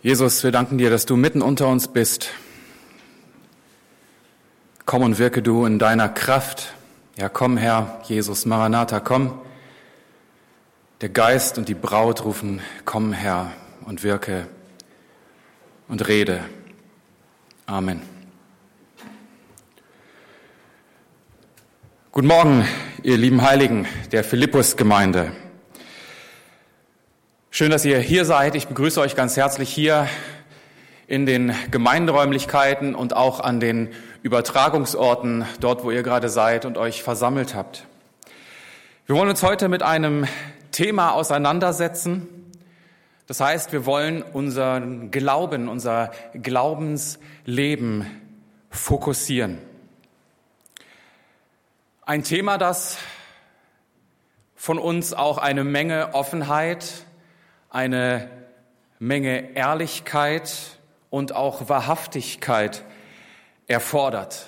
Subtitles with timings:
[0.00, 2.30] Jesus, wir danken dir, dass du mitten unter uns bist.
[4.86, 6.72] Komm und wirke du in deiner Kraft.
[7.16, 9.40] Ja, komm, Herr Jesus, Maranatha, komm.
[11.00, 13.50] Der Geist und die Braut rufen, komm, Herr,
[13.86, 14.46] und wirke
[15.88, 16.44] und rede.
[17.66, 18.00] Amen.
[22.12, 22.64] Guten Morgen,
[23.02, 25.32] ihr lieben Heiligen der Philippus-Gemeinde.
[27.50, 28.54] Schön, dass ihr hier seid.
[28.56, 30.06] Ich begrüße euch ganz herzlich hier
[31.06, 33.88] in den Gemeinderäumlichkeiten und auch an den
[34.22, 37.86] Übertragungsorten, dort wo ihr gerade seid und euch versammelt habt.
[39.06, 40.26] Wir wollen uns heute mit einem
[40.72, 42.28] Thema auseinandersetzen.
[43.26, 48.04] Das heißt, wir wollen unseren Glauben, unser Glaubensleben
[48.68, 49.56] fokussieren.
[52.02, 52.98] Ein Thema, das
[54.54, 57.06] von uns auch eine Menge Offenheit,
[57.70, 58.30] eine
[58.98, 60.78] Menge Ehrlichkeit
[61.10, 62.84] und auch Wahrhaftigkeit
[63.66, 64.46] erfordert.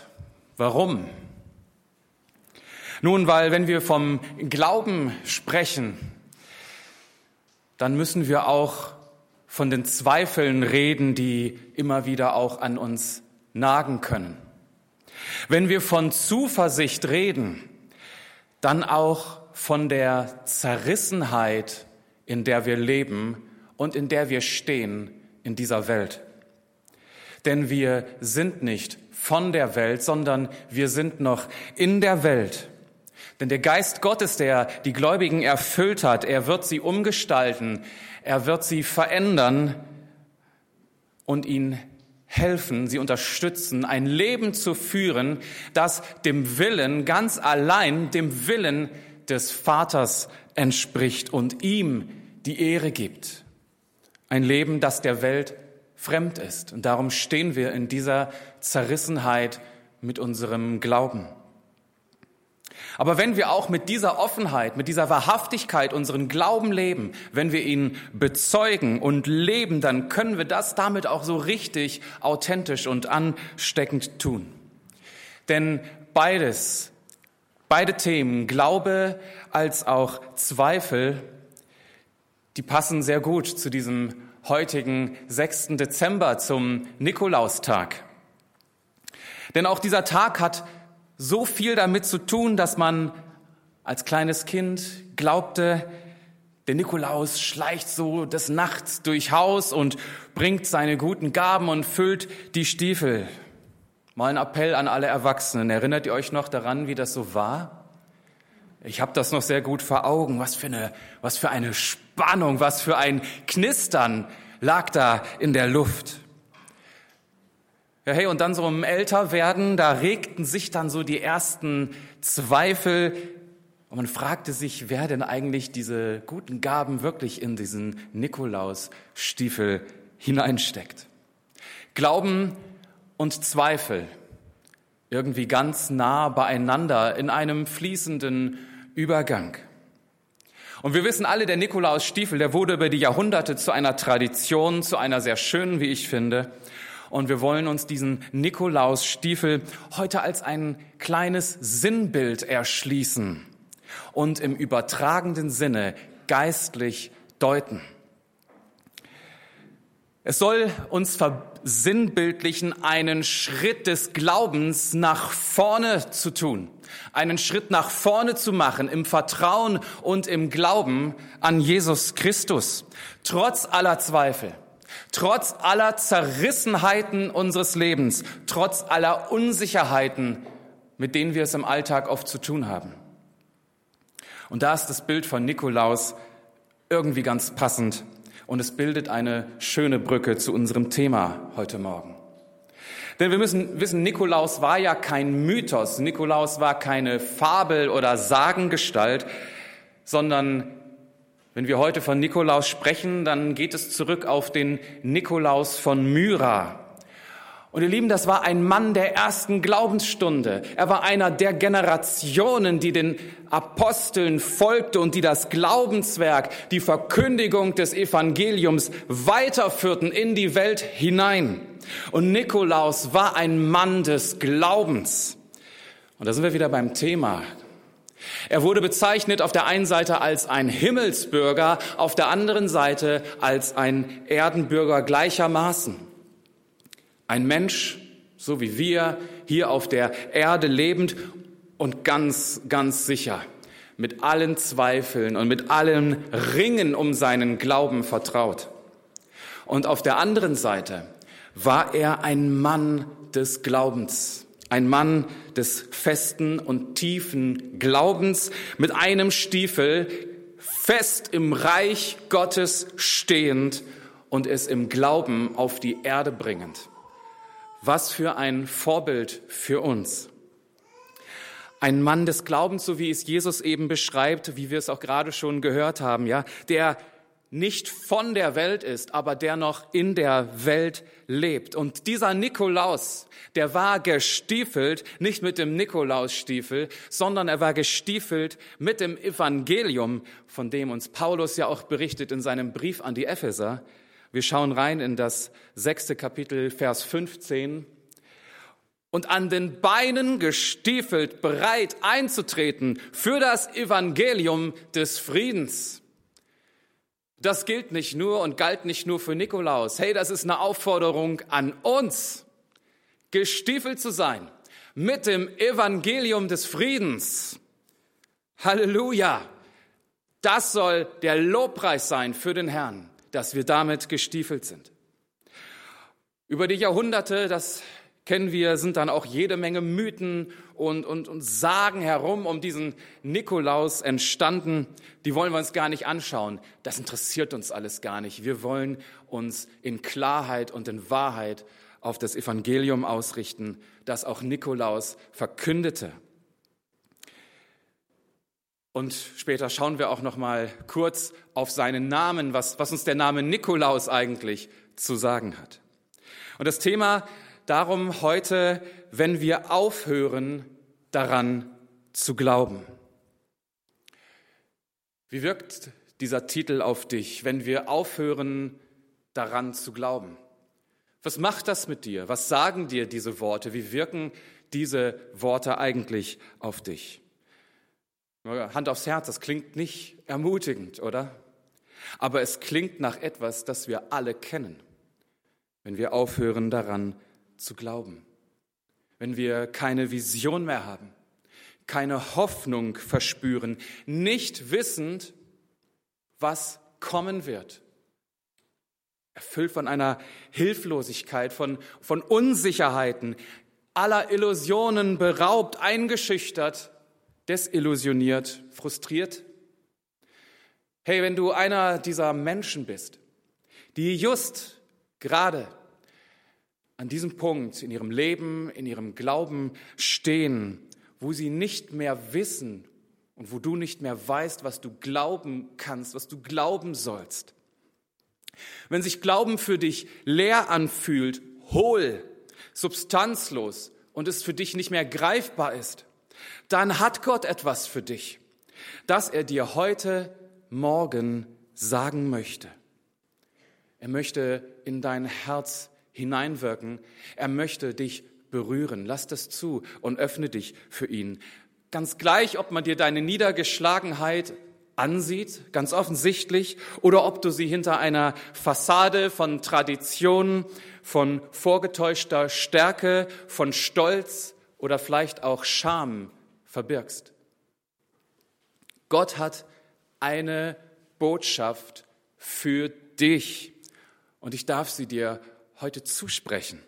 [0.56, 1.08] Warum?
[3.02, 5.96] Nun, weil wenn wir vom Glauben sprechen,
[7.78, 8.92] dann müssen wir auch
[9.46, 13.22] von den Zweifeln reden, die immer wieder auch an uns
[13.52, 14.36] nagen können.
[15.48, 17.68] Wenn wir von Zuversicht reden,
[18.60, 21.86] dann auch von der Zerrissenheit
[22.30, 23.42] in der wir leben
[23.76, 25.10] und in der wir stehen
[25.42, 26.20] in dieser Welt.
[27.44, 32.68] Denn wir sind nicht von der Welt, sondern wir sind noch in der Welt.
[33.40, 37.80] Denn der Geist Gottes, der die Gläubigen erfüllt hat, er wird sie umgestalten,
[38.22, 39.74] er wird sie verändern
[41.24, 41.80] und ihnen
[42.26, 45.38] helfen, sie unterstützen, ein Leben zu führen,
[45.74, 48.88] das dem Willen, ganz allein dem Willen
[49.28, 53.44] des Vaters entspricht und ihm die Ehre gibt.
[54.28, 55.54] Ein Leben, das der Welt
[55.96, 56.72] fremd ist.
[56.72, 59.60] Und darum stehen wir in dieser Zerrissenheit
[60.00, 61.28] mit unserem Glauben.
[62.96, 67.62] Aber wenn wir auch mit dieser Offenheit, mit dieser Wahrhaftigkeit unseren Glauben leben, wenn wir
[67.62, 74.18] ihn bezeugen und leben, dann können wir das damit auch so richtig authentisch und ansteckend
[74.18, 74.52] tun.
[75.48, 75.80] Denn
[76.14, 76.92] beides,
[77.68, 79.20] beide Themen, Glaube
[79.50, 81.22] als auch Zweifel,
[82.56, 84.14] die passen sehr gut zu diesem
[84.48, 85.68] heutigen 6.
[85.70, 88.04] Dezember zum Nikolaustag.
[89.54, 90.64] Denn auch dieser Tag hat
[91.16, 93.12] so viel damit zu tun, dass man
[93.84, 94.82] als kleines Kind
[95.16, 95.88] glaubte,
[96.66, 99.96] der Nikolaus schleicht so des Nachts durch Haus und
[100.34, 103.28] bringt seine guten Gaben und füllt die Stiefel.
[104.14, 105.70] Mal ein Appell an alle Erwachsenen.
[105.70, 107.84] Erinnert ihr euch noch daran, wie das so war?
[108.82, 110.38] Ich habe das noch sehr gut vor Augen.
[110.38, 111.74] Was für eine, was für eine
[112.20, 114.26] Spannung, was für ein Knistern
[114.60, 116.20] lag da in der Luft.
[118.04, 123.14] Ja, hey, und dann so im Älterwerden, da regten sich dann so die ersten Zweifel.
[123.88, 129.86] Und man fragte sich, wer denn eigentlich diese guten Gaben wirklich in diesen Nikolausstiefel
[130.18, 131.06] hineinsteckt.
[131.94, 132.54] Glauben
[133.16, 134.06] und Zweifel
[135.08, 138.58] irgendwie ganz nah beieinander in einem fließenden
[138.94, 139.56] Übergang.
[140.82, 144.96] Und wir wissen alle, der Nikolaus-Stiefel, der wurde über die Jahrhunderte zu einer Tradition, zu
[144.96, 146.52] einer sehr schönen, wie ich finde.
[147.10, 149.62] Und wir wollen uns diesen Nikolaus-Stiefel
[149.96, 153.44] heute als ein kleines Sinnbild erschließen
[154.12, 155.94] und im übertragenden Sinne
[156.28, 157.82] geistlich deuten.
[160.22, 166.68] Es soll uns versinnbildlichen, einen Schritt des Glaubens nach vorne zu tun,
[167.12, 172.84] einen Schritt nach vorne zu machen im Vertrauen und im Glauben an Jesus Christus,
[173.24, 174.52] trotz aller Zweifel,
[175.12, 180.46] trotz aller Zerrissenheiten unseres Lebens, trotz aller Unsicherheiten,
[180.98, 182.94] mit denen wir es im Alltag oft zu tun haben.
[184.48, 186.14] Und da ist das Bild von Nikolaus
[186.88, 188.04] irgendwie ganz passend
[188.46, 192.19] und es bildet eine schöne Brücke zu unserem Thema heute Morgen.
[193.20, 199.26] Denn wir müssen wissen, Nikolaus war ja kein Mythos, Nikolaus war keine Fabel oder Sagengestalt,
[200.04, 200.72] sondern
[201.52, 206.89] wenn wir heute von Nikolaus sprechen, dann geht es zurück auf den Nikolaus von Myra.
[207.72, 210.62] Und ihr Lieben, das war ein Mann der ersten Glaubensstunde.
[210.74, 213.16] Er war einer der Generationen, die den
[213.48, 221.60] Aposteln folgte und die das Glaubenswerk, die Verkündigung des Evangeliums weiterführten in die Welt hinein.
[222.10, 225.36] Und Nikolaus war ein Mann des Glaubens.
[226.18, 227.42] Und da sind wir wieder beim Thema.
[228.48, 233.76] Er wurde bezeichnet auf der einen Seite als ein Himmelsbürger, auf der anderen Seite als
[233.76, 236.09] ein Erdenbürger gleichermaßen.
[237.30, 237.96] Ein Mensch,
[238.36, 239.16] so wie wir,
[239.46, 241.14] hier auf der Erde lebend
[241.78, 243.40] und ganz, ganz sicher
[243.96, 246.24] mit allen Zweifeln und mit allen
[246.56, 248.68] Ringen um seinen Glauben vertraut.
[249.64, 251.06] Und auf der anderen Seite
[251.54, 255.24] war er ein Mann des Glaubens, ein Mann
[255.54, 260.08] des festen und tiefen Glaubens mit einem Stiefel
[260.58, 263.84] fest im Reich Gottes stehend
[264.30, 266.90] und es im Glauben auf die Erde bringend.
[267.82, 270.28] Was für ein Vorbild für uns.
[271.80, 275.32] Ein Mann des Glaubens, so wie es Jesus eben beschreibt, wie wir es auch gerade
[275.32, 276.98] schon gehört haben, ja, der
[277.50, 281.74] nicht von der Welt ist, aber der noch in der Welt lebt.
[281.74, 289.00] Und dieser Nikolaus, der war gestiefelt, nicht mit dem Nikolausstiefel, sondern er war gestiefelt mit
[289.00, 293.82] dem Evangelium, von dem uns Paulus ja auch berichtet in seinem Brief an die Epheser.
[294.32, 297.86] Wir schauen rein in das sechste Kapitel, Vers 15.
[299.10, 306.00] Und an den Beinen gestiefelt, bereit einzutreten für das Evangelium des Friedens.
[307.38, 309.98] Das gilt nicht nur und galt nicht nur für Nikolaus.
[309.98, 312.44] Hey, das ist eine Aufforderung an uns,
[313.32, 314.48] gestiefelt zu sein
[314.94, 317.58] mit dem Evangelium des Friedens.
[318.58, 319.48] Halleluja.
[320.42, 324.92] Das soll der Lobpreis sein für den Herrn, dass wir damit gestiefelt sind.
[326.48, 327.82] Über die Jahrhunderte, das
[328.24, 332.94] kennen wir, sind dann auch jede Menge Mythen und, und, und Sagen herum um diesen
[333.22, 334.86] Nikolaus entstanden.
[335.24, 336.60] Die wollen wir uns gar nicht anschauen.
[336.82, 338.44] Das interessiert uns alles gar nicht.
[338.44, 338.98] Wir wollen
[339.28, 341.64] uns in Klarheit und in Wahrheit
[342.00, 346.12] auf das Evangelium ausrichten, das auch Nikolaus verkündete.
[348.92, 353.14] Und später schauen wir auch noch mal kurz auf seinen Namen, was, was uns der
[353.14, 355.80] Name Nikolaus eigentlich zu sagen hat.
[356.58, 357.26] Und das Thema
[357.66, 358.82] darum heute,
[359.12, 360.64] wenn wir aufhören,
[361.12, 361.70] daran
[362.12, 362.84] zu glauben.
[365.28, 365.90] Wie wirkt
[366.20, 368.78] dieser Titel auf dich, wenn wir aufhören,
[369.32, 370.36] daran zu glauben?
[371.22, 372.28] Was macht das mit dir?
[372.28, 373.72] Was sagen dir diese Worte?
[373.72, 374.32] Wie wirken
[374.72, 377.22] diese Worte eigentlich auf dich?
[378.44, 381.34] Hand aufs Herz, das klingt nicht ermutigend, oder?
[382.18, 384.82] Aber es klingt nach etwas, das wir alle kennen,
[385.84, 387.14] wenn wir aufhören, daran
[387.56, 388.24] zu glauben.
[389.18, 391.12] Wenn wir keine Vision mehr haben,
[391.86, 393.76] keine Hoffnung verspüren,
[394.06, 395.34] nicht wissend,
[396.38, 397.82] was kommen wird.
[399.34, 400.18] Erfüllt von einer
[400.50, 403.36] Hilflosigkeit, von, von Unsicherheiten,
[403.92, 406.90] aller Illusionen beraubt, eingeschüchtert,
[407.50, 409.42] desillusioniert, frustriert.
[411.02, 413.18] Hey, wenn du einer dieser Menschen bist,
[413.96, 414.80] die just
[415.18, 415.66] gerade
[416.96, 420.78] an diesem Punkt in ihrem Leben, in ihrem Glauben stehen,
[421.18, 422.84] wo sie nicht mehr wissen
[423.34, 427.54] und wo du nicht mehr weißt, was du glauben kannst, was du glauben sollst.
[428.88, 431.42] Wenn sich Glauben für dich leer anfühlt,
[431.72, 432.22] hohl,
[432.74, 436.06] substanzlos und es für dich nicht mehr greifbar ist,
[436.68, 438.40] dann hat Gott etwas für dich,
[439.06, 440.34] das er dir heute,
[440.70, 442.68] morgen sagen möchte.
[443.98, 447.00] Er möchte in dein Herz hineinwirken.
[447.36, 449.04] Er möchte dich berühren.
[449.06, 451.40] Lass das zu und öffne dich für ihn.
[451.90, 454.54] Ganz gleich, ob man dir deine Niedergeschlagenheit
[454.96, 460.64] ansieht, ganz offensichtlich, oder ob du sie hinter einer Fassade von Tradition,
[461.02, 466.30] von vorgetäuschter Stärke, von Stolz oder vielleicht auch Scham
[466.70, 467.32] verbirgst.
[469.08, 469.66] Gott hat
[470.20, 470.76] eine
[471.18, 473.72] Botschaft für dich
[474.38, 475.40] und ich darf sie dir
[475.80, 476.80] heute zusprechen.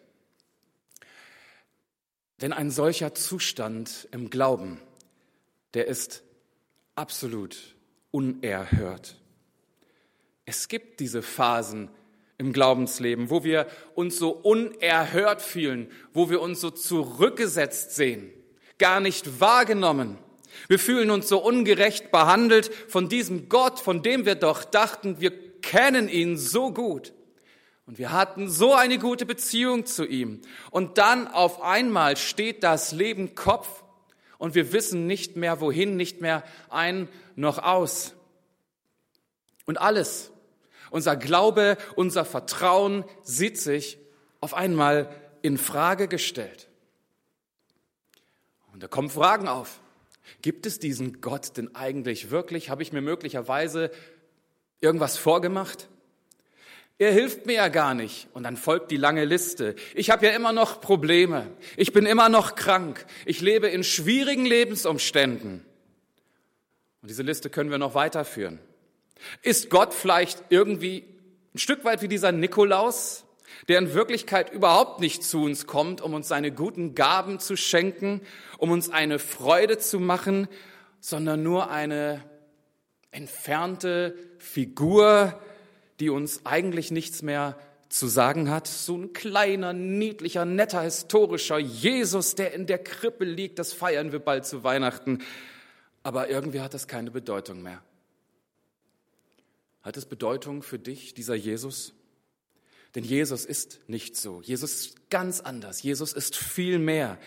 [2.40, 4.80] Denn ein solcher Zustand im Glauben,
[5.74, 6.22] der ist
[6.94, 7.74] absolut
[8.12, 9.16] unerhört.
[10.44, 11.90] Es gibt diese Phasen
[12.38, 18.32] im Glaubensleben, wo wir uns so unerhört fühlen, wo wir uns so zurückgesetzt sehen,
[18.82, 20.18] gar nicht wahrgenommen.
[20.66, 25.30] Wir fühlen uns so ungerecht behandelt von diesem Gott, von dem wir doch dachten, wir
[25.60, 27.12] kennen ihn so gut.
[27.86, 30.42] Und wir hatten so eine gute Beziehung zu ihm.
[30.72, 33.84] Und dann auf einmal steht das Leben Kopf
[34.36, 38.14] und wir wissen nicht mehr wohin, nicht mehr ein noch aus.
[39.64, 40.32] Und alles,
[40.90, 43.98] unser Glaube, unser Vertrauen sieht sich
[44.40, 45.08] auf einmal
[45.40, 46.68] in Frage gestellt.
[48.82, 49.78] Da kommen Fragen auf.
[50.42, 52.68] Gibt es diesen Gott denn eigentlich wirklich?
[52.68, 53.92] Habe ich mir möglicherweise
[54.80, 55.88] irgendwas vorgemacht?
[56.98, 58.26] Er hilft mir ja gar nicht.
[58.32, 59.76] Und dann folgt die lange Liste.
[59.94, 61.46] Ich habe ja immer noch Probleme.
[61.76, 63.06] Ich bin immer noch krank.
[63.24, 65.64] Ich lebe in schwierigen Lebensumständen.
[67.02, 68.58] Und diese Liste können wir noch weiterführen.
[69.42, 71.04] Ist Gott vielleicht irgendwie
[71.54, 73.21] ein Stück weit wie dieser Nikolaus,
[73.68, 78.20] der in Wirklichkeit überhaupt nicht zu uns kommt, um uns seine guten Gaben zu schenken,
[78.58, 80.48] um uns eine Freude zu machen,
[81.00, 82.24] sondern nur eine
[83.10, 85.40] entfernte Figur,
[86.00, 87.56] die uns eigentlich nichts mehr
[87.88, 88.66] zu sagen hat.
[88.66, 94.18] So ein kleiner, niedlicher, netter, historischer Jesus, der in der Krippe liegt, das feiern wir
[94.18, 95.22] bald zu Weihnachten.
[96.02, 97.82] Aber irgendwie hat das keine Bedeutung mehr.
[99.82, 101.92] Hat es Bedeutung für dich, dieser Jesus?
[102.94, 104.42] Denn Jesus ist nicht so.
[104.42, 105.82] Jesus ist ganz anders.
[105.82, 107.18] Jesus ist viel mehr.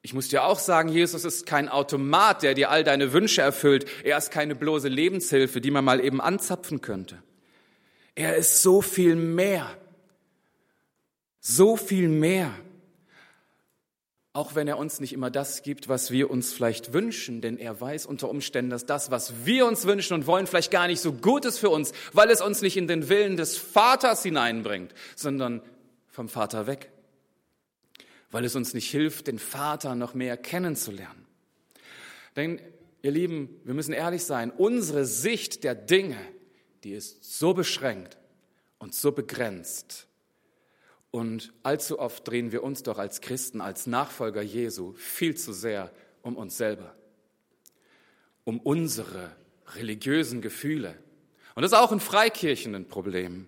[0.00, 3.86] Ich muss dir auch sagen, Jesus ist kein Automat, der dir all deine Wünsche erfüllt.
[4.04, 7.22] Er ist keine bloße Lebenshilfe, die man mal eben anzapfen könnte.
[8.14, 9.76] Er ist so viel mehr.
[11.40, 12.54] So viel mehr.
[14.34, 17.80] Auch wenn er uns nicht immer das gibt, was wir uns vielleicht wünschen, denn er
[17.80, 21.12] weiß unter Umständen, dass das, was wir uns wünschen und wollen, vielleicht gar nicht so
[21.12, 25.62] gut ist für uns, weil es uns nicht in den Willen des Vaters hineinbringt, sondern
[26.08, 26.90] vom Vater weg.
[28.32, 31.26] Weil es uns nicht hilft, den Vater noch mehr kennenzulernen.
[32.34, 32.60] Denn,
[33.02, 36.18] ihr Lieben, wir müssen ehrlich sein, unsere Sicht der Dinge,
[36.82, 38.18] die ist so beschränkt
[38.78, 40.08] und so begrenzt,
[41.14, 45.92] und allzu oft drehen wir uns doch als Christen, als Nachfolger Jesu viel zu sehr
[46.22, 46.92] um uns selber,
[48.42, 49.30] um unsere
[49.76, 50.98] religiösen Gefühle.
[51.54, 53.46] Und das ist auch in Freikirchen ein Problem.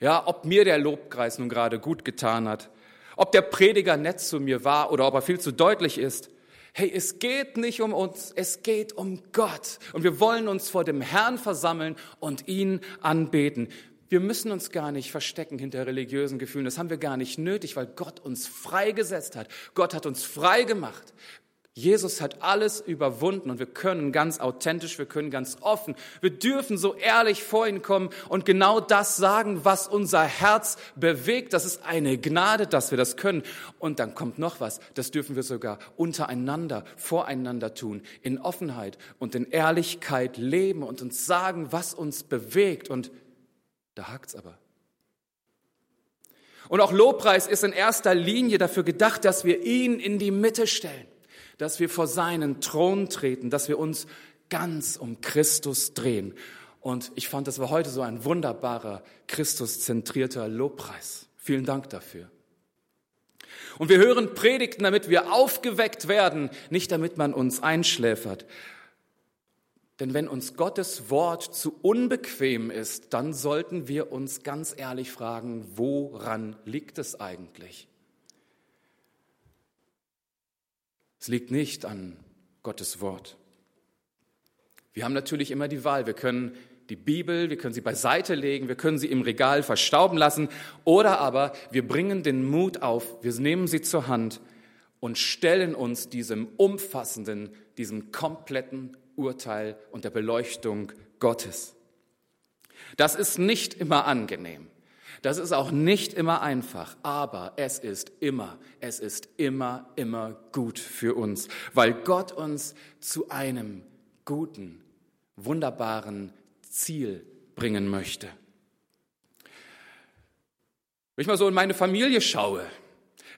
[0.00, 2.70] Ja, ob mir der Lobpreis nun gerade gut getan hat,
[3.16, 6.30] ob der Prediger nett zu mir war oder ob er viel zu deutlich ist.
[6.72, 9.80] Hey, es geht nicht um uns, es geht um Gott.
[9.92, 13.68] Und wir wollen uns vor dem Herrn versammeln und ihn anbeten.
[14.08, 16.64] Wir müssen uns gar nicht verstecken hinter religiösen Gefühlen.
[16.64, 19.48] Das haben wir gar nicht nötig, weil Gott uns freigesetzt hat.
[19.74, 21.14] Gott hat uns frei gemacht.
[21.78, 26.78] Jesus hat alles überwunden und wir können ganz authentisch, wir können ganz offen, wir dürfen
[26.78, 31.52] so ehrlich vor ihn kommen und genau das sagen, was unser Herz bewegt.
[31.52, 33.42] Das ist eine Gnade, dass wir das können.
[33.78, 39.34] Und dann kommt noch was, das dürfen wir sogar untereinander, voreinander tun, in Offenheit und
[39.34, 43.10] in Ehrlichkeit leben und uns sagen, was uns bewegt und
[43.96, 44.56] da hakt's aber.
[46.68, 50.66] Und auch Lobpreis ist in erster Linie dafür gedacht, dass wir ihn in die Mitte
[50.66, 51.06] stellen,
[51.58, 54.06] dass wir vor seinen Thron treten, dass wir uns
[54.50, 56.34] ganz um Christus drehen.
[56.80, 61.26] Und ich fand, das war heute so ein wunderbarer, Christuszentrierter Lobpreis.
[61.36, 62.30] Vielen Dank dafür.
[63.78, 68.44] Und wir hören Predigten, damit wir aufgeweckt werden, nicht damit man uns einschläfert.
[69.98, 75.66] Denn wenn uns Gottes Wort zu unbequem ist, dann sollten wir uns ganz ehrlich fragen,
[75.74, 77.88] woran liegt es eigentlich?
[81.18, 82.16] Es liegt nicht an
[82.62, 83.36] Gottes Wort.
[84.92, 86.06] Wir haben natürlich immer die Wahl.
[86.06, 86.56] Wir können
[86.88, 90.48] die Bibel, wir können sie beiseite legen, wir können sie im Regal verstauben lassen
[90.84, 94.40] oder aber wir bringen den Mut auf, wir nehmen sie zur Hand
[95.00, 101.74] und stellen uns diesem umfassenden, diesem kompletten Urteil und der Beleuchtung Gottes.
[102.96, 104.68] Das ist nicht immer angenehm.
[105.22, 110.78] Das ist auch nicht immer einfach, aber es ist immer, es ist immer, immer gut
[110.78, 113.82] für uns, weil Gott uns zu einem
[114.24, 114.82] guten,
[115.36, 116.32] wunderbaren
[116.68, 118.28] Ziel bringen möchte.
[121.14, 122.66] Wenn ich mal so in meine Familie schaue,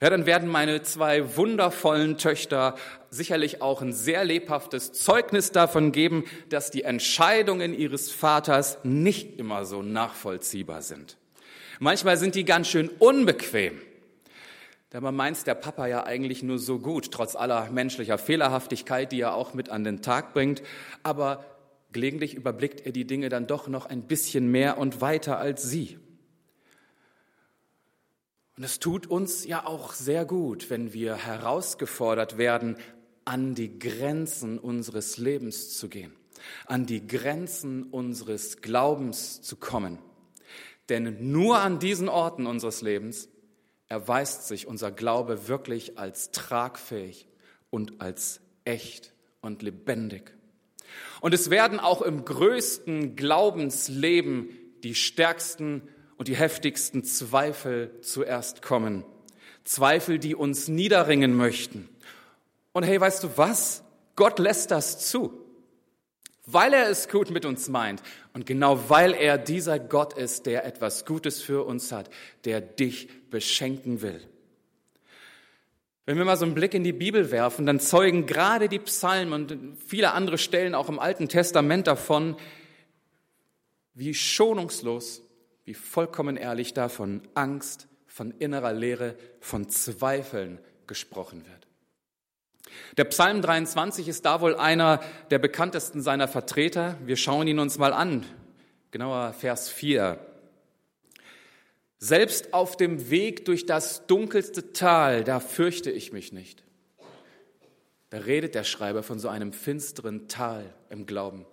[0.00, 2.76] ja, dann werden meine zwei wundervollen Töchter
[3.10, 9.64] sicherlich auch ein sehr lebhaftes Zeugnis davon geben, dass die Entscheidungen ihres Vaters nicht immer
[9.64, 11.16] so nachvollziehbar sind.
[11.80, 13.80] Manchmal sind die ganz schön unbequem.
[14.90, 19.34] Dabei meint der Papa ja eigentlich nur so gut, trotz aller menschlicher Fehlerhaftigkeit, die er
[19.34, 20.62] auch mit an den Tag bringt.
[21.02, 21.44] Aber
[21.92, 25.98] gelegentlich überblickt er die Dinge dann doch noch ein bisschen mehr und weiter als sie.
[28.58, 32.76] Und es tut uns ja auch sehr gut, wenn wir herausgefordert werden,
[33.24, 36.12] an die Grenzen unseres Lebens zu gehen,
[36.66, 40.00] an die Grenzen unseres Glaubens zu kommen.
[40.88, 43.28] Denn nur an diesen Orten unseres Lebens
[43.86, 47.28] erweist sich unser Glaube wirklich als tragfähig
[47.70, 50.34] und als echt und lebendig.
[51.20, 54.48] Und es werden auch im größten Glaubensleben
[54.82, 55.82] die stärksten
[56.18, 59.04] und die heftigsten Zweifel zuerst kommen.
[59.64, 61.88] Zweifel, die uns niederringen möchten.
[62.72, 63.82] Und hey, weißt du was?
[64.16, 65.32] Gott lässt das zu,
[66.44, 68.02] weil er es gut mit uns meint
[68.34, 72.10] und genau weil er dieser Gott ist, der etwas Gutes für uns hat,
[72.44, 74.20] der dich beschenken will.
[76.04, 79.32] Wenn wir mal so einen Blick in die Bibel werfen, dann zeugen gerade die Psalmen
[79.32, 82.36] und viele andere Stellen auch im Alten Testament davon,
[83.94, 85.22] wie schonungslos,
[85.68, 91.66] wie vollkommen ehrlich da von Angst, von innerer Leere, von Zweifeln gesprochen wird.
[92.96, 96.96] Der Psalm 23 ist da wohl einer der bekanntesten seiner Vertreter.
[97.04, 98.24] Wir schauen ihn uns mal an.
[98.92, 100.18] Genauer Vers 4.
[101.98, 106.64] Selbst auf dem Weg durch das dunkelste Tal, da fürchte ich mich nicht.
[108.08, 111.44] Da redet der Schreiber von so einem finsteren Tal im Glauben,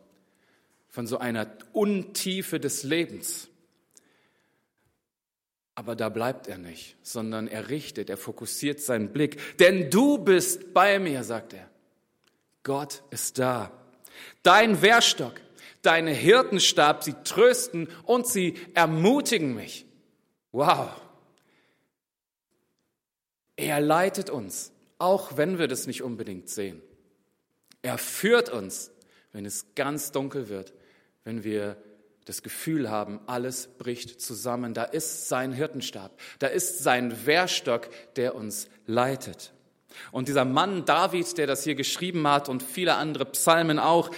[0.87, 3.49] von so einer Untiefe des Lebens.
[5.75, 9.57] Aber da bleibt er nicht, sondern er richtet, er fokussiert seinen Blick.
[9.57, 11.69] Denn du bist bei mir, sagt er.
[12.63, 13.71] Gott ist da.
[14.41, 15.33] Dein Wehrstock,
[15.81, 19.85] deine Hirtenstab, sie trösten und sie ermutigen mich.
[20.53, 20.89] Wow.
[23.57, 26.81] Er leitet uns, auch wenn wir das nicht unbedingt sehen.
[27.81, 28.91] Er führt uns,
[29.33, 30.73] wenn es ganz dunkel wird,
[31.25, 31.77] wenn wir
[32.25, 34.73] das Gefühl haben, alles bricht zusammen.
[34.73, 39.53] Da ist sein Hirtenstab, da ist sein Wehrstock, der uns leitet.
[40.11, 44.11] Und dieser Mann David, der das hier geschrieben hat und viele andere Psalmen auch,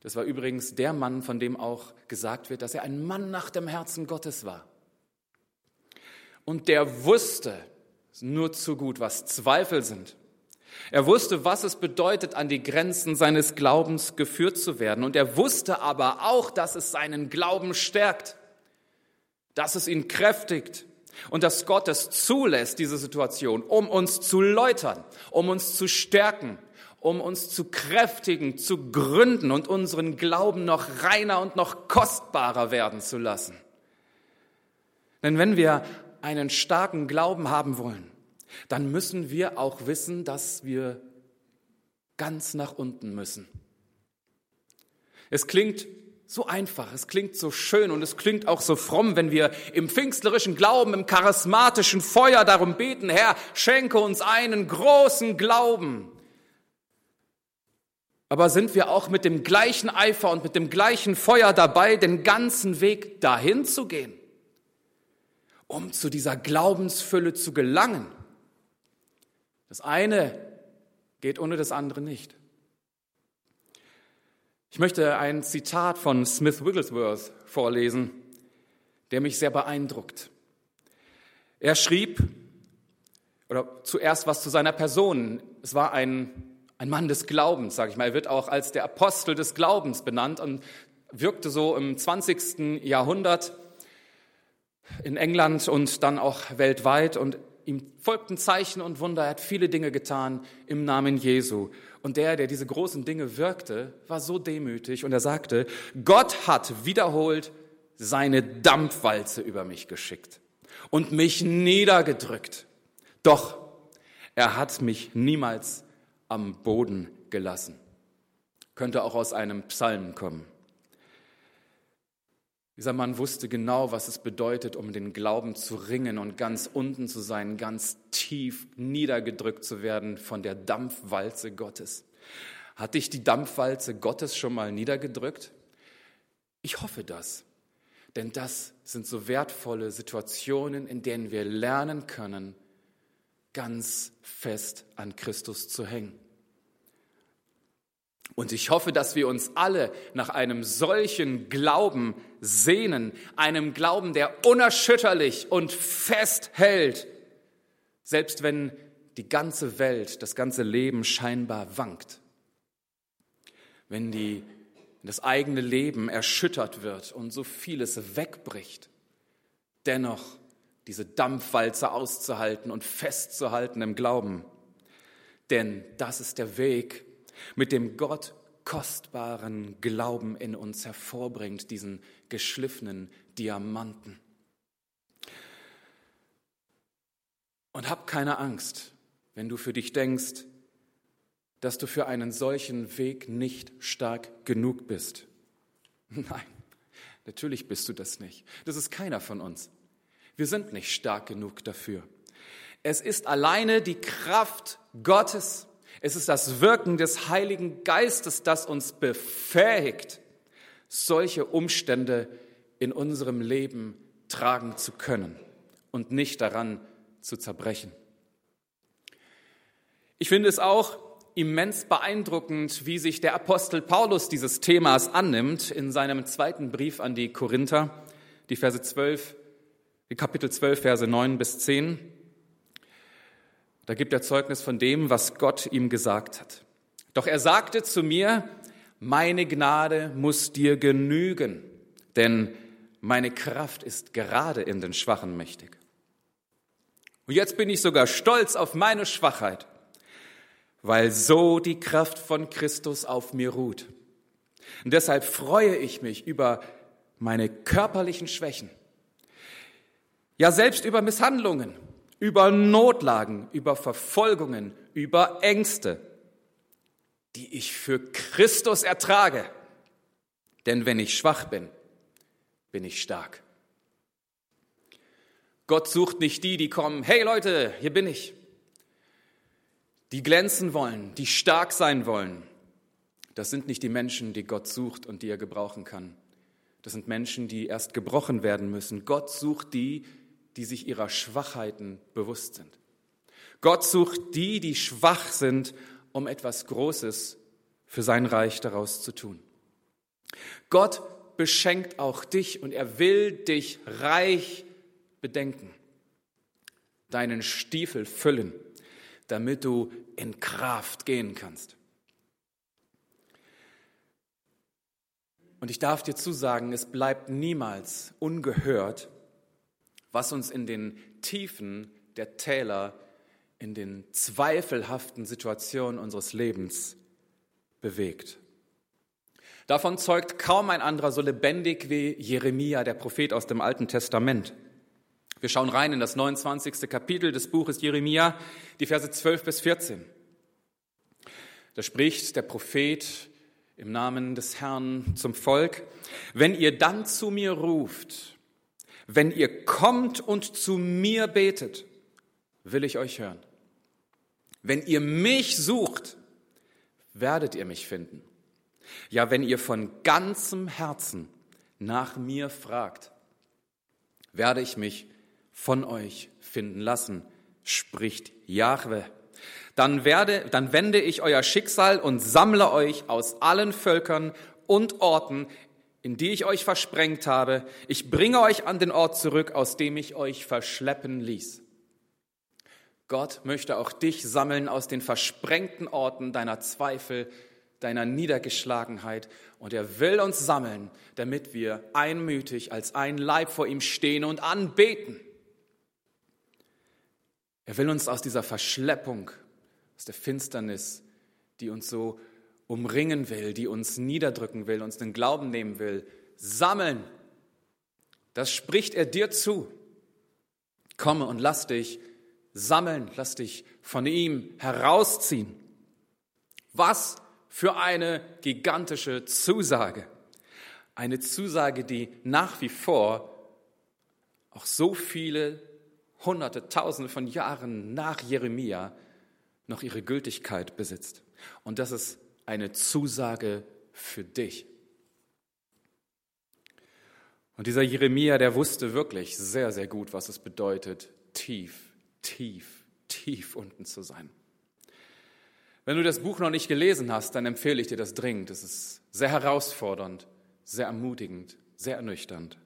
[0.00, 3.50] das war übrigens der Mann, von dem auch gesagt wird, dass er ein Mann nach
[3.50, 4.64] dem Herzen Gottes war.
[6.44, 7.58] Und der wusste
[8.20, 10.16] nur zu gut, was Zweifel sind.
[10.90, 15.04] Er wusste, was es bedeutet, an die Grenzen seines Glaubens geführt zu werden.
[15.04, 18.36] Und er wusste aber auch, dass es seinen Glauben stärkt,
[19.54, 20.86] dass es ihn kräftigt
[21.30, 26.58] und dass Gott es zulässt, diese Situation, um uns zu läutern, um uns zu stärken,
[27.00, 33.00] um uns zu kräftigen, zu gründen und unseren Glauben noch reiner und noch kostbarer werden
[33.00, 33.56] zu lassen.
[35.22, 35.82] Denn wenn wir
[36.20, 38.10] einen starken Glauben haben wollen,
[38.68, 41.00] dann müssen wir auch wissen, dass wir
[42.16, 43.48] ganz nach unten müssen.
[45.30, 45.86] Es klingt
[46.26, 49.88] so einfach, es klingt so schön und es klingt auch so fromm, wenn wir im
[49.88, 56.10] pfingstlerischen Glauben, im charismatischen Feuer darum beten, Herr, schenke uns einen großen Glauben.
[58.28, 62.24] Aber sind wir auch mit dem gleichen Eifer und mit dem gleichen Feuer dabei, den
[62.24, 64.12] ganzen Weg dahin zu gehen?
[65.68, 68.06] um zu dieser Glaubensfülle zu gelangen.
[69.68, 70.38] Das eine
[71.20, 72.36] geht ohne das andere nicht.
[74.70, 78.10] Ich möchte ein Zitat von Smith Wigglesworth vorlesen,
[79.10, 80.30] der mich sehr beeindruckt.
[81.60, 82.22] Er schrieb,
[83.48, 85.42] oder zuerst was zu seiner Person.
[85.62, 86.30] Es war ein,
[86.78, 88.08] ein Mann des Glaubens, sage ich mal.
[88.08, 90.62] Er wird auch als der Apostel des Glaubens benannt und
[91.10, 92.84] wirkte so im 20.
[92.84, 93.56] Jahrhundert
[95.04, 99.24] in England und dann auch weltweit und ihm folgten Zeichen und Wunder.
[99.24, 101.70] Er hat viele Dinge getan im Namen Jesu.
[102.02, 105.66] Und der, der diese großen Dinge wirkte, war so demütig und er sagte,
[106.04, 107.52] Gott hat wiederholt
[107.96, 110.40] seine Dampfwalze über mich geschickt
[110.90, 112.66] und mich niedergedrückt.
[113.22, 113.58] Doch
[114.34, 115.82] er hat mich niemals
[116.28, 117.78] am Boden gelassen.
[118.74, 120.44] Könnte auch aus einem Psalm kommen.
[122.76, 127.08] Dieser Mann wusste genau, was es bedeutet, um den Glauben zu ringen und ganz unten
[127.08, 132.04] zu sein, ganz tief niedergedrückt zu werden von der Dampfwalze Gottes.
[132.74, 135.52] Hat dich die Dampfwalze Gottes schon mal niedergedrückt?
[136.60, 137.44] Ich hoffe das.
[138.14, 142.54] Denn das sind so wertvolle Situationen, in denen wir lernen können,
[143.54, 146.18] ganz fest an Christus zu hängen.
[148.34, 154.44] Und ich hoffe, dass wir uns alle nach einem solchen Glauben sehnen, einem Glauben, der
[154.44, 157.06] unerschütterlich und fest hält,
[158.02, 158.72] selbst wenn
[159.16, 162.20] die ganze Welt, das ganze Leben scheinbar wankt.
[163.88, 164.42] Wenn die,
[165.02, 168.90] das eigene Leben erschüttert wird und so vieles wegbricht,
[169.86, 170.22] dennoch
[170.86, 174.44] diese Dampfwalze auszuhalten und festzuhalten im Glauben.
[175.50, 177.05] Denn das ist der Weg,
[177.54, 184.18] mit dem Gott kostbaren Glauben in uns hervorbringt, diesen geschliffenen Diamanten.
[187.72, 188.92] Und hab keine Angst,
[189.34, 190.44] wenn du für dich denkst,
[191.60, 195.26] dass du für einen solchen Weg nicht stark genug bist.
[196.08, 196.46] Nein,
[197.24, 198.44] natürlich bist du das nicht.
[198.64, 199.70] Das ist keiner von uns.
[200.36, 202.02] Wir sind nicht stark genug dafür.
[202.82, 205.66] Es ist alleine die Kraft Gottes,
[206.06, 210.20] Es ist das Wirken des Heiligen Geistes, das uns befähigt,
[210.86, 212.28] solche Umstände
[212.78, 213.96] in unserem Leben
[214.28, 215.34] tragen zu können
[215.90, 216.80] und nicht daran
[217.22, 217.90] zu zerbrechen.
[220.18, 220.96] Ich finde es auch
[221.34, 227.16] immens beeindruckend, wie sich der Apostel Paulus dieses Themas annimmt in seinem zweiten Brief an
[227.16, 227.90] die Korinther,
[228.48, 229.34] die Verse 12,
[230.10, 231.98] die Kapitel 12, Verse 9 bis 10.
[233.86, 236.64] Da gibt er Zeugnis von dem, was Gott ihm gesagt hat.
[237.14, 238.48] Doch er sagte zu mir,
[238.98, 241.62] meine Gnade muss dir genügen,
[242.16, 242.54] denn
[243.00, 245.76] meine Kraft ist gerade in den Schwachen mächtig.
[247.26, 249.66] Und jetzt bin ich sogar stolz auf meine Schwachheit
[250.86, 253.86] weil so die Kraft von Christus auf mir ruht.
[254.84, 256.62] Und deshalb freue ich mich über
[257.18, 258.70] meine körperlichen Schwächen.
[260.38, 261.74] Ja, selbst über Misshandlungen,
[262.18, 266.00] über Notlagen, über Verfolgungen, über Ängste,
[267.34, 269.44] die ich für Christus ertrage.
[270.64, 271.68] Denn wenn ich schwach bin,
[272.72, 273.42] bin ich stark.
[275.66, 278.34] Gott sucht nicht die, die kommen, hey Leute, hier bin ich
[280.12, 282.44] die glänzen wollen, die stark sein wollen,
[283.34, 286.16] das sind nicht die Menschen, die Gott sucht und die er gebrauchen kann.
[286.80, 289.04] Das sind Menschen, die erst gebrochen werden müssen.
[289.04, 290.04] Gott sucht die,
[290.56, 292.70] die sich ihrer Schwachheiten bewusst sind.
[293.60, 295.74] Gott sucht die, die schwach sind,
[296.12, 297.38] um etwas Großes
[297.86, 299.40] für sein Reich daraus zu tun.
[300.70, 301.02] Gott
[301.36, 304.64] beschenkt auch dich und er will dich reich
[305.20, 305.74] bedenken,
[307.10, 308.52] deinen Stiefel füllen
[309.26, 311.76] damit du in Kraft gehen kannst.
[315.60, 319.08] Und ich darf dir zusagen, es bleibt niemals ungehört,
[320.16, 322.98] was uns in den Tiefen der Täler,
[323.58, 326.96] in den zweifelhaften Situationen unseres Lebens
[327.82, 328.38] bewegt.
[329.66, 334.54] Davon zeugt kaum ein anderer so lebendig wie Jeremia, der Prophet aus dem Alten Testament.
[335.40, 336.88] Wir schauen rein in das 29.
[336.88, 338.38] Kapitel des Buches Jeremia,
[338.80, 340.02] die Verse 12 bis 14.
[341.74, 343.28] Da spricht der Prophet
[343.76, 345.82] im Namen des Herrn zum Volk,
[346.32, 348.35] wenn ihr dann zu mir ruft,
[349.06, 351.84] wenn ihr kommt und zu mir betet,
[352.64, 353.38] will ich euch hören.
[354.62, 356.16] Wenn ihr mich sucht,
[357.14, 358.22] werdet ihr mich finden.
[359.10, 361.28] Ja, wenn ihr von ganzem Herzen
[361.78, 363.12] nach mir fragt,
[364.32, 365.06] werde ich mich
[365.52, 367.22] von euch finden lassen,
[367.62, 369.04] spricht Jahwe.
[369.74, 374.32] Dann werde, dann wende ich euer Schicksal und sammle euch aus allen Völkern
[374.66, 375.46] und Orten,
[376.06, 377.66] in die ich euch versprengt habe.
[377.88, 381.62] Ich bringe euch an den Ort zurück, aus dem ich euch verschleppen ließ.
[383.08, 387.28] Gott möchte auch dich sammeln aus den versprengten Orten deiner Zweifel,
[387.80, 389.28] deiner Niedergeschlagenheit.
[389.58, 394.44] Und er will uns sammeln, damit wir einmütig als ein Leib vor ihm stehen und
[394.44, 395.18] anbeten.
[397.64, 399.32] Er will uns aus dieser Verschleppung,
[399.96, 401.02] aus der Finsternis,
[401.58, 402.20] die uns so
[402.66, 407.04] umringen will, die uns niederdrücken will, uns den Glauben nehmen will, sammeln.
[408.34, 409.68] Das spricht er dir zu.
[410.96, 412.00] Komme und lass dich
[412.52, 415.54] sammeln, lass dich von ihm herausziehen.
[416.72, 417.16] Was
[417.48, 420.06] für eine gigantische Zusage.
[420.94, 423.32] Eine Zusage, die nach wie vor
[424.50, 425.62] auch so viele
[426.24, 428.96] Hunderte, Tausende von Jahren nach Jeremia
[429.66, 431.22] noch ihre Gültigkeit besitzt.
[431.62, 434.66] Und das ist eine Zusage für dich.
[437.56, 443.56] Und dieser Jeremia, der wusste wirklich sehr, sehr gut, was es bedeutet, tief, tief, tief
[443.56, 444.30] unten zu sein.
[445.84, 448.50] Wenn du das Buch noch nicht gelesen hast, dann empfehle ich dir das dringend.
[448.50, 450.26] Es ist sehr herausfordernd,
[450.64, 452.58] sehr ermutigend, sehr ernüchternd.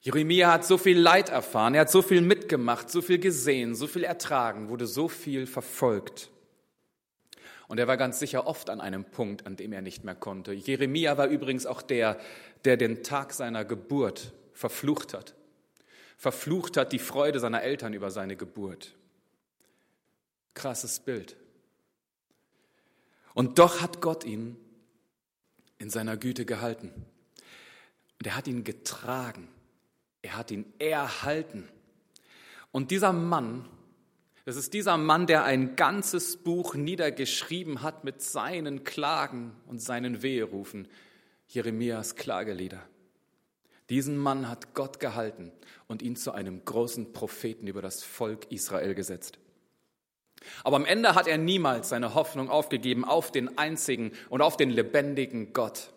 [0.00, 3.86] Jeremia hat so viel Leid erfahren, er hat so viel mitgemacht, so viel gesehen, so
[3.86, 6.30] viel ertragen, wurde so viel verfolgt.
[7.70, 10.52] Und er war ganz sicher oft an einem Punkt, an dem er nicht mehr konnte.
[10.52, 12.18] Jeremia war übrigens auch der,
[12.64, 15.36] der den Tag seiner Geburt verflucht hat.
[16.16, 18.96] Verflucht hat die Freude seiner Eltern über seine Geburt.
[20.54, 21.36] Krasses Bild.
[23.34, 24.56] Und doch hat Gott ihn
[25.78, 26.88] in seiner Güte gehalten.
[28.18, 29.46] Und er hat ihn getragen.
[30.22, 31.68] Er hat ihn erhalten.
[32.72, 33.64] Und dieser Mann,
[34.44, 40.22] das ist dieser Mann, der ein ganzes Buch niedergeschrieben hat mit seinen Klagen und seinen
[40.22, 40.88] Weherufen,
[41.48, 42.82] Jeremias Klagelieder.
[43.90, 45.50] Diesen Mann hat Gott gehalten
[45.88, 49.38] und ihn zu einem großen Propheten über das Volk Israel gesetzt.
[50.64, 54.70] Aber am Ende hat er niemals seine Hoffnung aufgegeben auf den einzigen und auf den
[54.70, 55.92] lebendigen Gott.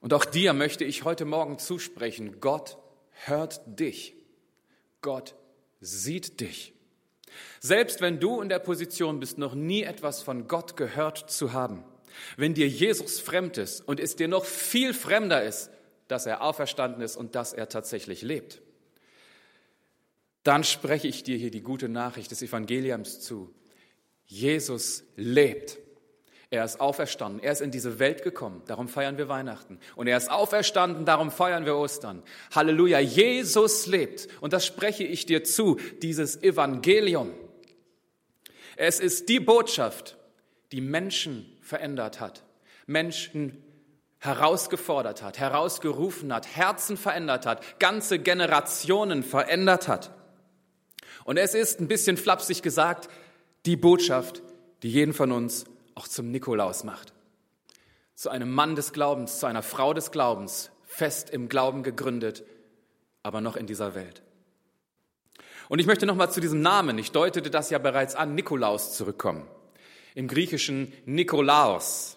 [0.00, 2.78] Und auch dir möchte ich heute Morgen zusprechen, Gott
[3.24, 4.14] hört dich.
[5.02, 5.34] Gott
[5.80, 6.74] sieht dich.
[7.60, 11.84] Selbst wenn du in der Position bist, noch nie etwas von Gott gehört zu haben,
[12.36, 15.70] wenn dir Jesus fremd ist und es dir noch viel fremder ist,
[16.08, 18.60] dass er auferstanden ist und dass er tatsächlich lebt,
[20.42, 23.54] dann spreche ich dir hier die gute Nachricht des Evangeliums zu.
[24.24, 25.78] Jesus lebt.
[26.50, 27.40] Er ist auferstanden.
[27.40, 28.62] Er ist in diese Welt gekommen.
[28.66, 29.78] Darum feiern wir Weihnachten.
[29.94, 31.04] Und er ist auferstanden.
[31.04, 32.24] Darum feiern wir Ostern.
[32.52, 32.98] Halleluja.
[32.98, 34.26] Jesus lebt.
[34.40, 35.78] Und das spreche ich dir zu.
[36.02, 37.32] Dieses Evangelium.
[38.76, 40.16] Es ist die Botschaft,
[40.72, 42.42] die Menschen verändert hat.
[42.86, 43.62] Menschen
[44.18, 50.10] herausgefordert hat, herausgerufen hat, Herzen verändert hat, ganze Generationen verändert hat.
[51.24, 53.08] Und es ist ein bisschen flapsig gesagt,
[53.66, 54.42] die Botschaft,
[54.82, 55.64] die jeden von uns
[56.00, 57.12] auch zum Nikolaus macht.
[58.14, 62.42] Zu einem Mann des Glaubens, zu einer Frau des Glaubens, fest im Glauben gegründet,
[63.22, 64.22] aber noch in dieser Welt.
[65.68, 69.46] Und ich möchte nochmal zu diesem Namen, ich deutete das ja bereits an, Nikolaus zurückkommen.
[70.14, 72.16] Im Griechischen Nikolaos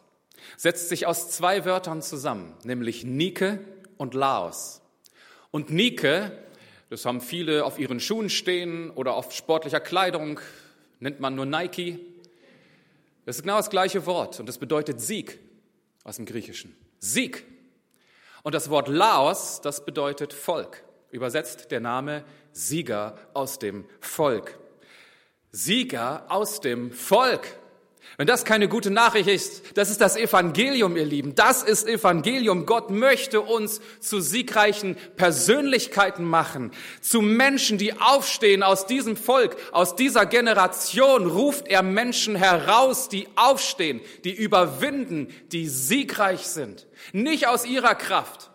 [0.56, 3.60] setzt sich aus zwei Wörtern zusammen, nämlich Nike
[3.98, 4.82] und Laos.
[5.52, 6.32] Und Nike
[6.94, 10.40] das haben viele auf ihren Schuhen stehen oder auf sportlicher Kleidung,
[11.00, 12.00] nennt man nur Nike.
[13.26, 15.40] Das ist genau das gleiche Wort und das bedeutet Sieg
[16.04, 16.76] aus dem Griechischen.
[17.00, 17.46] Sieg.
[18.44, 20.84] Und das Wort Laos, das bedeutet Volk.
[21.12, 24.60] Übersetzt der Name Sieger aus dem Volk.
[25.52, 27.58] Sieger aus dem Volk.
[28.18, 31.34] Wenn das keine gute Nachricht ist, das ist das Evangelium, ihr Lieben.
[31.34, 32.68] Das ist Evangelium.
[32.68, 36.72] Gott möchte uns zu siegreichen Persönlichkeiten machen,
[37.02, 43.28] zu Menschen, die aufstehen aus diesem Volk, aus dieser Generation ruft er Menschen heraus, die
[43.36, 46.88] aufstehen, die überwinden, die siegreich sind.
[47.14, 48.52] Nicht aus ihrer Kraft,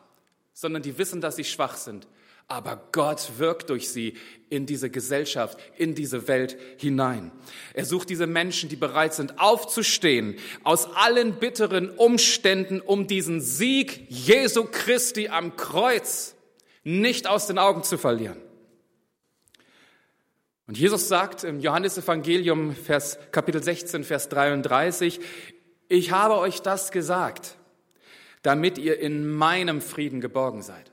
[0.53, 2.07] sondern die wissen, dass sie schwach sind
[2.49, 4.15] aber Gott wirkt durch sie
[4.49, 7.31] in diese Gesellschaft, in diese Welt hinein.
[7.75, 14.07] Er sucht diese Menschen, die bereit sind, aufzustehen aus allen bitteren Umständen, um diesen Sieg
[14.09, 16.35] Jesu Christi am Kreuz
[16.85, 18.39] nicht aus den Augen zu verlieren.
[20.67, 25.21] Und Jesus sagt im Johannesevangelium, Vers, Kapitel 16, Vers 33,
[25.89, 27.57] ich habe euch das gesagt,
[28.43, 30.91] damit ihr in meinem Frieden geborgen seid.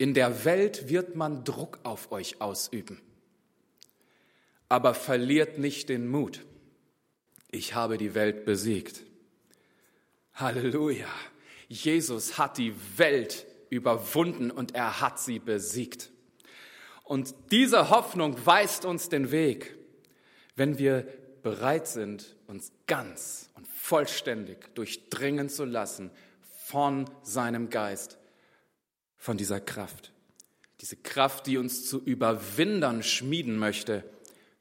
[0.00, 3.02] In der Welt wird man Druck auf euch ausüben.
[4.66, 6.46] Aber verliert nicht den Mut.
[7.50, 9.02] Ich habe die Welt besiegt.
[10.32, 11.10] Halleluja.
[11.68, 16.10] Jesus hat die Welt überwunden und er hat sie besiegt.
[17.04, 19.76] Und diese Hoffnung weist uns den Weg,
[20.56, 21.06] wenn wir
[21.42, 26.10] bereit sind, uns ganz und vollständig durchdringen zu lassen
[26.64, 28.16] von seinem Geist
[29.20, 30.10] von dieser Kraft.
[30.80, 34.02] Diese Kraft, die uns zu Überwindern schmieden möchte,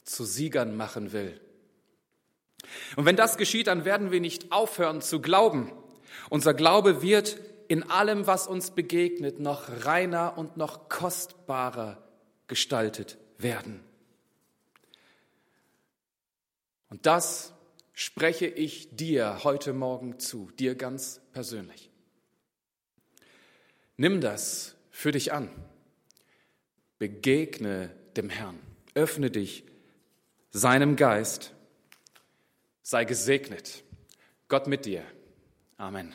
[0.04, 1.40] zu Siegern machen will.
[2.98, 5.72] Und wenn das geschieht, dann werden wir nicht aufhören zu glauben.
[6.30, 12.04] Unser Glaube wird in allem, was uns begegnet, noch reiner und noch kostbarer
[12.48, 13.80] gestaltet werden.
[16.90, 17.54] Und das
[17.94, 21.89] spreche ich dir heute Morgen zu, dir ganz persönlich.
[24.00, 25.50] Nimm das für dich an.
[27.00, 28.58] Begegne dem Herrn.
[28.94, 29.66] Öffne dich
[30.52, 31.52] seinem Geist.
[32.82, 33.84] Sei gesegnet.
[34.48, 35.04] Gott mit dir.
[35.76, 36.14] Amen.